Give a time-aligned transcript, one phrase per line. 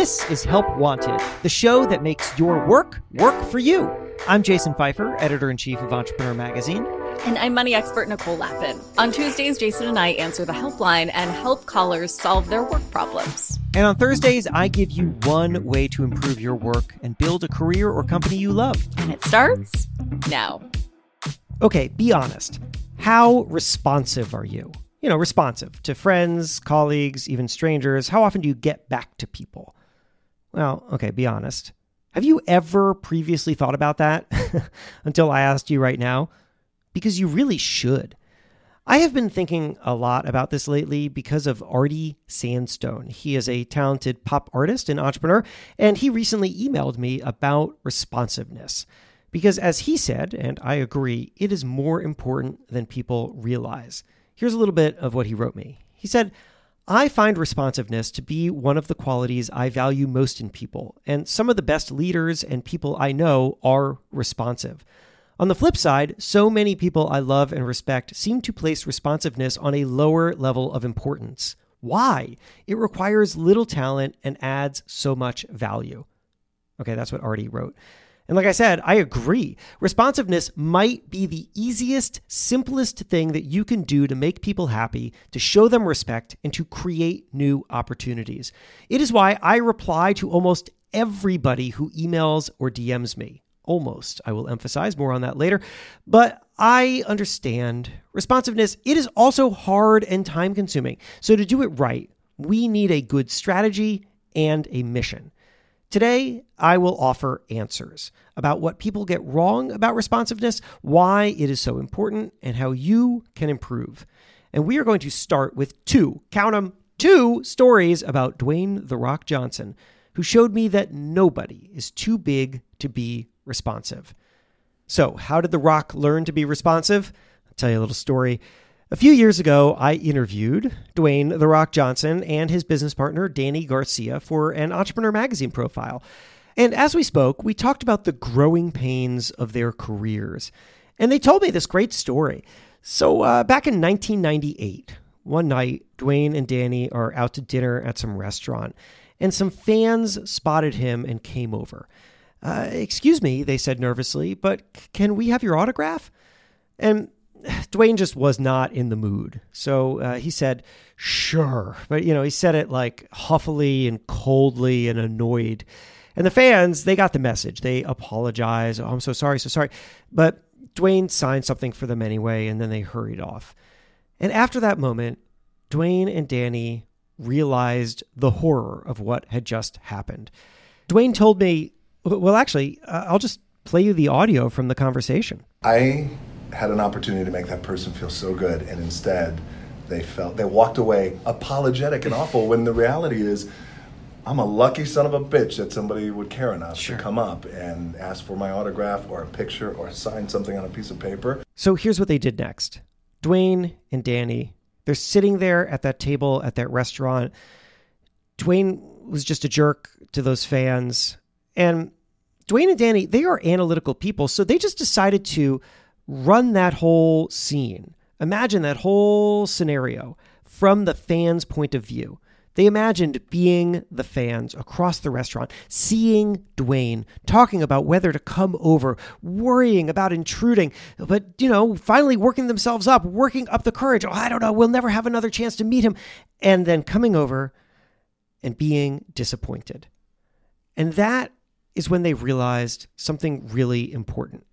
[0.00, 3.94] This is Help Wanted, the show that makes your work work for you.
[4.26, 6.86] I'm Jason Feifer, editor in chief of Entrepreneur Magazine.
[7.26, 8.80] And I'm money expert Nicole Lapin.
[8.96, 13.58] On Tuesdays, Jason and I answer the helpline and help callers solve their work problems.
[13.74, 17.48] And on Thursdays, I give you one way to improve your work and build a
[17.48, 18.82] career or company you love.
[18.96, 19.86] And it starts
[20.30, 20.62] now.
[21.60, 22.58] Okay, be honest.
[22.96, 24.72] How responsive are you?
[25.02, 28.08] You know, responsive to friends, colleagues, even strangers.
[28.08, 29.74] How often do you get back to people?
[30.52, 31.72] Well, okay, be honest.
[32.12, 34.26] Have you ever previously thought about that
[35.04, 36.30] until I asked you right now?
[36.92, 38.16] Because you really should.
[38.86, 43.06] I have been thinking a lot about this lately because of Artie Sandstone.
[43.06, 45.44] He is a talented pop artist and entrepreneur,
[45.78, 48.86] and he recently emailed me about responsiveness.
[49.30, 54.02] Because as he said, and I agree, it is more important than people realize.
[54.34, 55.78] Here's a little bit of what he wrote me.
[55.94, 56.32] He said,
[56.88, 61.28] I find responsiveness to be one of the qualities I value most in people, and
[61.28, 64.84] some of the best leaders and people I know are responsive.
[65.38, 69.56] On the flip side, so many people I love and respect seem to place responsiveness
[69.56, 71.56] on a lower level of importance.
[71.80, 72.36] Why?
[72.66, 76.04] It requires little talent and adds so much value.
[76.80, 77.74] Okay, that's what Artie wrote.
[78.30, 79.56] And like I said, I agree.
[79.80, 85.12] Responsiveness might be the easiest, simplest thing that you can do to make people happy,
[85.32, 88.52] to show them respect, and to create new opportunities.
[88.88, 93.42] It is why I reply to almost everybody who emails or DMs me.
[93.64, 94.20] Almost.
[94.24, 95.60] I will emphasize more on that later.
[96.06, 98.76] But I understand responsiveness.
[98.84, 100.98] It is also hard and time consuming.
[101.20, 104.06] So to do it right, we need a good strategy
[104.36, 105.32] and a mission.
[105.90, 111.60] Today, I will offer answers about what people get wrong about responsiveness, why it is
[111.60, 114.06] so important, and how you can improve.
[114.52, 118.96] And we are going to start with two, count them, two stories about Dwayne The
[118.96, 119.74] Rock Johnson,
[120.14, 124.14] who showed me that nobody is too big to be responsive.
[124.86, 127.12] So, how did The Rock learn to be responsive?
[127.48, 128.40] I'll tell you a little story.
[128.92, 133.64] A few years ago, I interviewed Dwayne The Rock Johnson and his business partner, Dany
[133.64, 136.02] Garcia, for an Entrepreneur Magazine profile.
[136.56, 140.50] And as we spoke, we talked about the growing pains of their careers.
[140.98, 142.42] And they told me this great story.
[142.82, 147.96] So, uh, back in 1998, one night, Dwayne and Dany are out to dinner at
[147.96, 148.74] some restaurant,
[149.20, 151.88] and some fans spotted him and came over.
[152.42, 154.62] Uh, excuse me, they said nervously, but
[154.92, 156.10] can we have your autograph?
[156.76, 157.10] And
[157.70, 159.40] Dwayne just was not in the mood.
[159.52, 160.62] So uh, he said,
[160.96, 161.76] sure.
[161.88, 165.64] But, you know, he said it like huffily and coldly and annoyed.
[166.16, 167.60] And the fans, they got the message.
[167.60, 168.80] They apologized.
[168.80, 169.70] Oh, I'm so sorry, so sorry.
[170.12, 170.42] But
[170.74, 173.54] Dwayne signed something for them anyway, and then they hurried off.
[174.18, 175.18] And after that moment,
[175.70, 176.84] Dwayne and Dany
[177.18, 180.30] realized the horror of what had just happened.
[180.88, 181.72] Dwayne told me,
[182.04, 185.44] well, actually, uh, I'll just play you the audio from the conversation.
[185.62, 186.10] I
[186.52, 189.40] had an opportunity to make that person feel so good, and instead
[189.88, 192.46] they felt they walked away apologetic and awful.
[192.46, 193.50] When the reality is,
[194.26, 196.96] I'm a lucky son of a bitch that somebody would care enough sure.
[196.96, 200.64] to come up and ask for my autograph or a picture or sign something on
[200.64, 201.42] a piece of paper.
[201.56, 202.80] So here's what they did next.
[203.22, 204.52] Dwayne and Dany,
[204.84, 207.32] they're sitting there at that table at that restaurant.
[208.38, 211.16] Dwayne was just a jerk to those fans.
[211.56, 211.90] And
[212.46, 215.60] Dwayne and Dany, they are analytical people, so they just decided to
[216.10, 217.94] run that whole scene.
[218.20, 222.18] Imagine that whole scenario from the fans' point of view.
[222.54, 228.56] They imagined being the fans across the restaurant, seeing Dwayne, talking about whether to come
[228.58, 234.04] over, worrying about intruding, but, you know, finally working themselves up, working up the courage.
[234.04, 235.94] Oh, I don't know, we'll never have another chance to meet him.
[236.40, 237.52] And then coming over
[238.42, 239.86] and being disappointed.
[240.76, 241.32] And that
[241.76, 244.44] is when they realized something really important.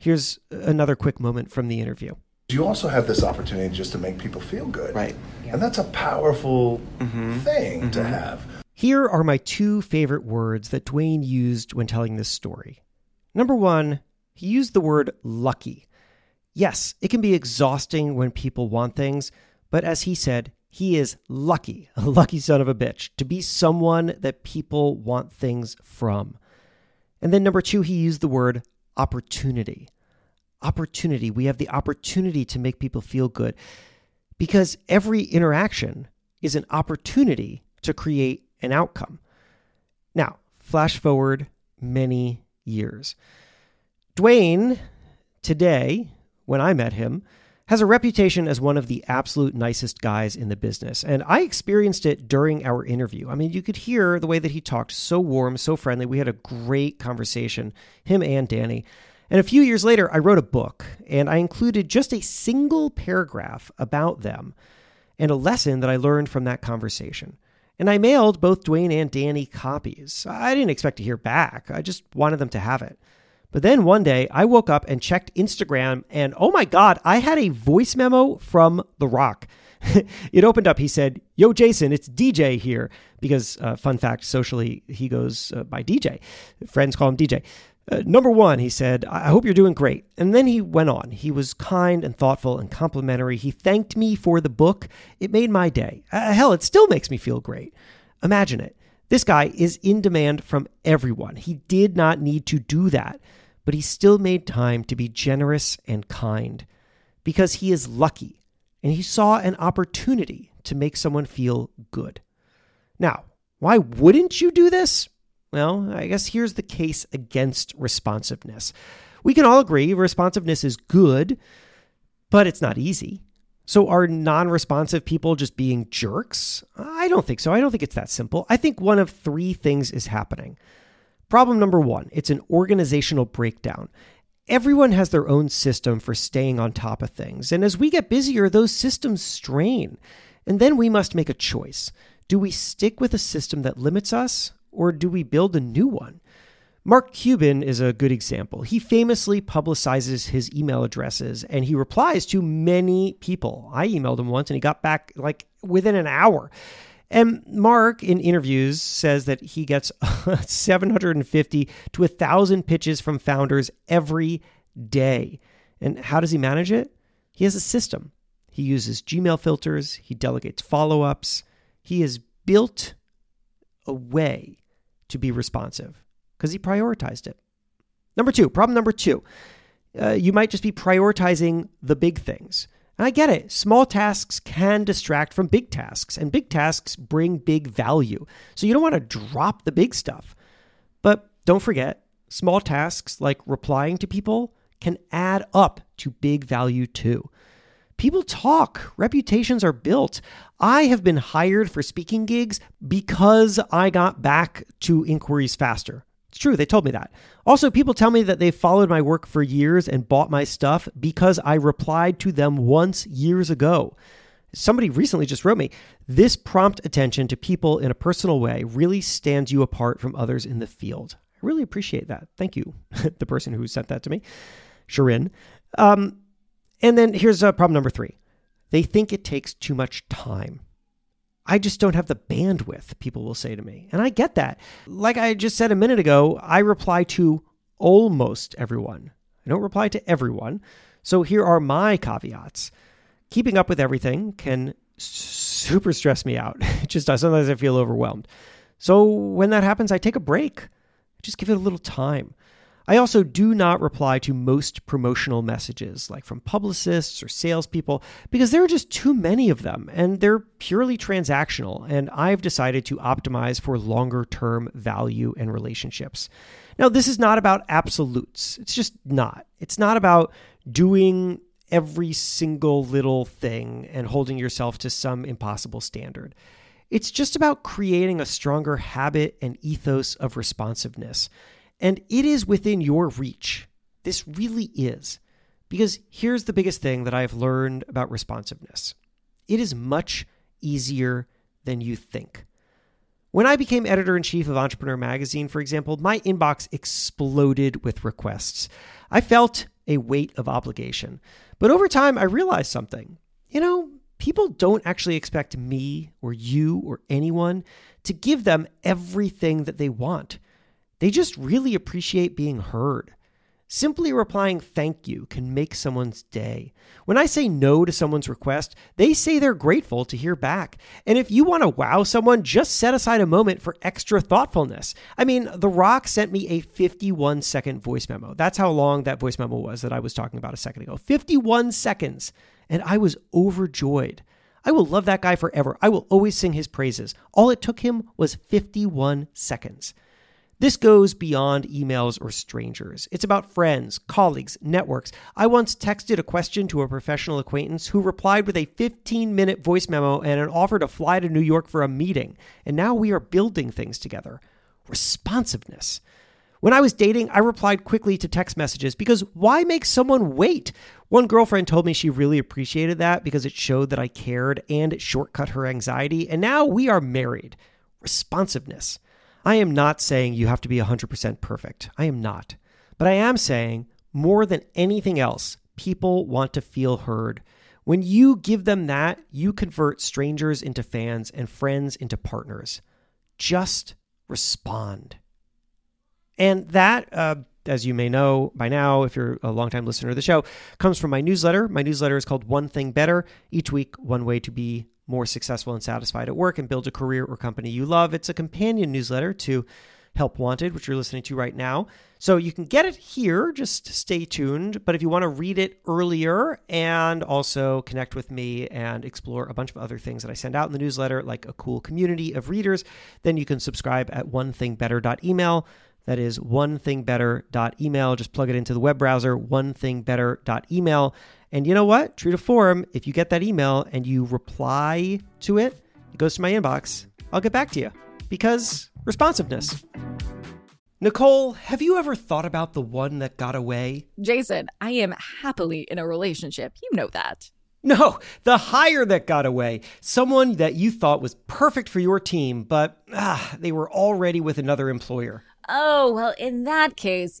[0.00, 2.14] Here's another quick moment from the interview.
[2.48, 4.94] You also have this opportunity just to make people feel good.
[4.94, 5.14] Right.
[5.44, 5.52] Yeah.
[5.52, 7.38] And that's a powerful mm-hmm.
[7.40, 7.90] thing mm-hmm.
[7.90, 8.42] to have.
[8.72, 12.82] Here are my two favorite words that Dwayne used when telling this story.
[13.34, 14.00] Number one,
[14.32, 15.86] he used the word lucky.
[16.54, 19.30] Yes, it can be exhausting when people want things,
[19.70, 23.42] but as he said, he is lucky, a lucky son of a bitch, to be
[23.42, 26.38] someone that people want things from.
[27.20, 28.62] And then number two, he used the word
[29.00, 29.88] opportunity.
[30.60, 31.30] Opportunity.
[31.30, 33.54] We have the opportunity to make people feel good
[34.36, 36.08] because every interaction
[36.42, 39.18] is an opportunity to create an outcome.
[40.14, 41.46] Now, flash forward
[41.80, 43.16] many years.
[44.16, 44.78] Dwayne,
[45.40, 46.08] today,
[46.44, 47.22] when I met him,
[47.70, 51.04] has a reputation as one of the absolute nicest guys in the business.
[51.04, 53.30] And I experienced it during our interview.
[53.30, 56.04] I mean, you could hear the way that he talked so warm, so friendly.
[56.04, 57.72] We had a great conversation,
[58.02, 58.82] him and Dany.
[59.30, 62.90] And a few years later, I wrote a book and I included just a single
[62.90, 64.54] paragraph about them
[65.16, 67.36] and a lesson that I learned from that conversation.
[67.78, 70.26] And I mailed both Dwayne and Dany copies.
[70.28, 72.98] I didn't expect to hear back, I just wanted them to have it.
[73.52, 77.18] But then one day I woke up and checked Instagram, and oh my God, I
[77.18, 79.46] had a voice memo from The Rock.
[80.32, 80.78] it opened up.
[80.78, 82.90] He said, Yo, Jason, it's DJ here.
[83.20, 86.20] Because, uh, fun fact, socially, he goes uh, by DJ.
[86.66, 87.42] Friends call him DJ.
[87.90, 90.04] Uh, number one, he said, I hope you're doing great.
[90.16, 91.10] And then he went on.
[91.10, 93.36] He was kind and thoughtful and complimentary.
[93.36, 94.88] He thanked me for the book.
[95.18, 96.04] It made my day.
[96.12, 97.74] Uh, hell, it still makes me feel great.
[98.22, 98.76] Imagine it.
[99.10, 101.36] This guy is in demand from everyone.
[101.36, 103.20] He did not need to do that
[103.64, 106.66] but he still made time to be generous and kind
[107.24, 108.42] because he is lucky
[108.82, 112.20] and he saw an opportunity to make someone feel good.
[112.98, 113.24] Now,
[113.58, 115.08] why wouldn't you do this?
[115.52, 118.72] Well, I guess here's the case against responsiveness.
[119.22, 121.38] We can all agree responsiveness is good,
[122.30, 123.20] but it's not easy.
[123.66, 126.64] So, are non responsive people just being jerks?
[126.76, 127.52] I don't think so.
[127.52, 128.46] I don't think it's that simple.
[128.48, 130.58] I think one of three things is happening.
[131.28, 133.88] Problem number one it's an organizational breakdown.
[134.48, 137.52] Everyone has their own system for staying on top of things.
[137.52, 139.96] And as we get busier, those systems strain.
[140.44, 141.92] And then we must make a choice.
[142.26, 145.86] Do we stick with a system that limits us, or do we build a new
[145.86, 146.20] one?
[146.90, 148.62] Mark Cuban is a good example.
[148.62, 153.70] He famously publicizes his email addresses and he replies to many people.
[153.72, 156.50] I emailed him once and he got back like within an hour.
[157.08, 159.92] And Mark, in interviews, says that he gets
[160.40, 164.42] 750 to 1,000 pitches from founders every
[164.88, 165.38] day.
[165.80, 166.92] And how does he manage it?
[167.30, 168.10] He has a system.
[168.50, 171.44] He uses Gmail filters, he delegates follow ups.
[171.84, 172.94] He has built
[173.86, 174.58] a way
[175.06, 176.02] to be responsive
[176.40, 177.36] because he prioritized it.
[178.16, 179.22] Number two, problem number two,
[180.00, 182.66] uh, you might just be prioritizing the big things.
[182.96, 183.52] And I get it.
[183.52, 188.24] Small tasks can distract from big tasks, and big tasks bring big value.
[188.54, 190.34] So you don't want to drop the big stuff.
[191.02, 196.86] But don't forget, small tasks like replying to people can add up to big value
[196.86, 197.28] too.
[197.98, 200.22] People talk, reputations are built.
[200.58, 206.06] I have been hired for speaking gigs because I got back to inquiries faster.
[206.30, 207.10] It's true, they told me that.
[207.44, 210.88] Also, people tell me that they followed my work for years and bought my stuff
[210.98, 213.96] because I replied to them once years ago.
[214.54, 215.70] Somebody recently just wrote me
[216.06, 220.46] this prompt attention to people in a personal way really stands you apart from others
[220.46, 221.16] in the field.
[221.20, 222.28] I really appreciate that.
[222.36, 222.74] Thank you,
[223.18, 224.22] the person who sent that to me,
[224.88, 225.30] Sharin.
[225.78, 226.18] Um,
[226.80, 228.14] and then here's uh, problem number three
[228.70, 230.60] they think it takes too much time.
[231.50, 233.88] I just don't have the bandwidth, people will say to me.
[233.90, 234.60] And I get that.
[234.86, 237.42] Like I just said a minute ago, I reply to
[237.76, 239.10] almost everyone.
[239.44, 240.60] I don't reply to everyone.
[241.02, 242.70] So here are my caveats.
[243.30, 246.56] Keeping up with everything can super stress me out.
[246.82, 247.20] It just does.
[247.20, 248.28] Sometimes I feel overwhelmed.
[248.78, 250.68] So when that happens, I take a break.
[251.20, 252.34] Just give it a little time.
[252.90, 258.02] I also do not reply to most promotional messages, like from publicists or salespeople,
[258.32, 261.88] because there are just too many of them and they're purely transactional.
[261.88, 266.28] And I've decided to optimize for longer term value and relationships.
[266.80, 268.58] Now, this is not about absolutes.
[268.58, 269.46] It's just not.
[269.60, 270.32] It's not about
[270.68, 276.34] doing every single little thing and holding yourself to some impossible standard.
[276.90, 281.30] It's just about creating a stronger habit and ethos of responsiveness.
[281.80, 283.68] And it is within your reach.
[284.02, 285.18] This really is.
[285.68, 288.94] Because here's the biggest thing that I've learned about responsiveness
[289.48, 290.26] it is much
[290.60, 291.26] easier
[291.64, 292.46] than you think.
[293.32, 298.04] When I became editor in chief of Entrepreneur Magazine, for example, my inbox exploded with
[298.04, 298.68] requests.
[299.10, 301.20] I felt a weight of obligation.
[301.58, 303.18] But over time, I realized something.
[303.48, 307.64] You know, people don't actually expect me or you or anyone
[308.04, 310.38] to give them everything that they want.
[311.00, 313.14] They just really appreciate being heard.
[313.72, 316.72] Simply replying thank you can make someone's day.
[317.04, 320.76] When I say no to someone's request, they say they're grateful to hear back.
[321.06, 324.96] And if you want to wow someone, just set aside a moment for extra thoughtfulness.
[325.16, 328.34] I mean, The Rock sent me a 51 second voice memo.
[328.34, 330.96] That's how long that voice memo was that I was talking about a second ago
[330.96, 332.32] 51 seconds.
[332.68, 334.22] And I was overjoyed.
[334.64, 335.78] I will love that guy forever.
[335.80, 337.14] I will always sing his praises.
[337.32, 339.94] All it took him was 51 seconds.
[340.60, 343.08] This goes beyond emails or strangers.
[343.10, 345.10] It's about friends, colleagues, networks.
[345.34, 349.64] I once texted a question to a professional acquaintance who replied with a 15 minute
[349.64, 352.36] voice memo and an offer to fly to New York for a meeting.
[352.66, 354.38] And now we are building things together.
[354.86, 356.02] Responsiveness.
[356.60, 360.72] When I was dating, I replied quickly to text messages because why make someone wait?
[361.08, 364.92] One girlfriend told me she really appreciated that because it showed that I cared and
[364.92, 366.28] it shortcut her anxiety.
[366.28, 367.56] And now we are married.
[368.02, 368.98] Responsiveness.
[369.44, 371.90] I am not saying you have to be 100% perfect.
[371.96, 372.56] I am not.
[372.98, 377.42] But I am saying more than anything else, people want to feel heard.
[377.84, 382.82] When you give them that, you convert strangers into fans and friends into partners.
[383.38, 383.94] Just
[384.28, 385.16] respond.
[386.38, 390.14] And that, uh, as you may know by now, if you're a longtime listener to
[390.14, 390.44] the show,
[390.78, 391.68] comes from my newsletter.
[391.68, 393.24] My newsletter is called One Thing Better.
[393.50, 396.90] Each week, one way to be more successful and satisfied at work and build a
[396.90, 398.14] career or company you love.
[398.14, 399.66] It's a companion newsletter to
[400.16, 401.86] Help Wanted, which you're listening to right now.
[402.18, 404.84] So you can get it here, just stay tuned.
[404.84, 409.46] But if you want to read it earlier and also connect with me and explore
[409.46, 411.80] a bunch of other things that I send out in the newsletter, like a cool
[411.80, 412.84] community of readers,
[413.22, 415.66] then you can subscribe at onethingbetter.email.
[416.06, 418.16] That is onethingbetter.email.
[418.16, 421.14] Just plug it into the web browser, onethingbetter.email.
[421.52, 422.16] And you know what?
[422.16, 426.36] True to form, if you get that email and you reply to it, it goes
[426.36, 427.06] to my inbox.
[427.32, 427.90] I'll get back to you
[428.28, 429.84] because responsiveness.
[431.00, 434.06] Nicole, have you ever thought about the one that got away?
[434.20, 436.74] Jason, I am happily in a relationship.
[436.82, 437.50] You know that.
[437.82, 439.80] No, the hire that got away.
[440.02, 444.58] Someone that you thought was perfect for your team, but ah, they were already with
[444.58, 445.42] another employer.
[445.68, 447.40] Oh, well, in that case,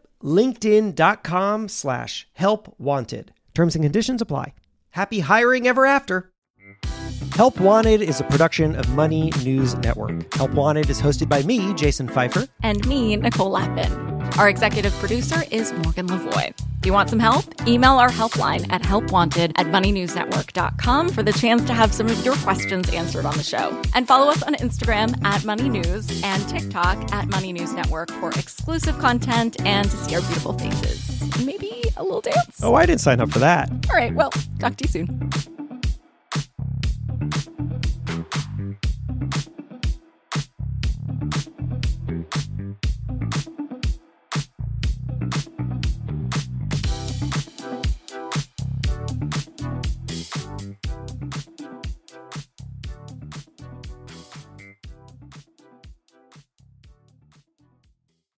[0.23, 3.33] LinkedIn.com slash help wanted.
[3.53, 4.53] Terms and conditions apply.
[4.91, 6.31] Happy hiring ever after.
[7.35, 10.33] Help Wanted is a production of Money News Network.
[10.33, 12.49] Help Wanted is hosted by me, Jason Feifer.
[12.61, 13.91] And me, Nicole Lapin.
[14.37, 16.53] Our executive producer is Morgan Lavoie.
[16.81, 21.63] If you want some help, email our helpline at helpwanted at moneynewsnetwork.com for the chance
[21.65, 23.79] to have some of your questions answered on the show.
[23.93, 28.31] And follow us on Instagram at Money News and TikTok at Money News Network for
[28.31, 31.45] exclusive content and to see our beautiful faces.
[31.45, 32.59] Maybe a little dance.
[32.63, 33.69] Oh, I didn't sign up for that.
[33.91, 35.29] All right, well, talk to you soon.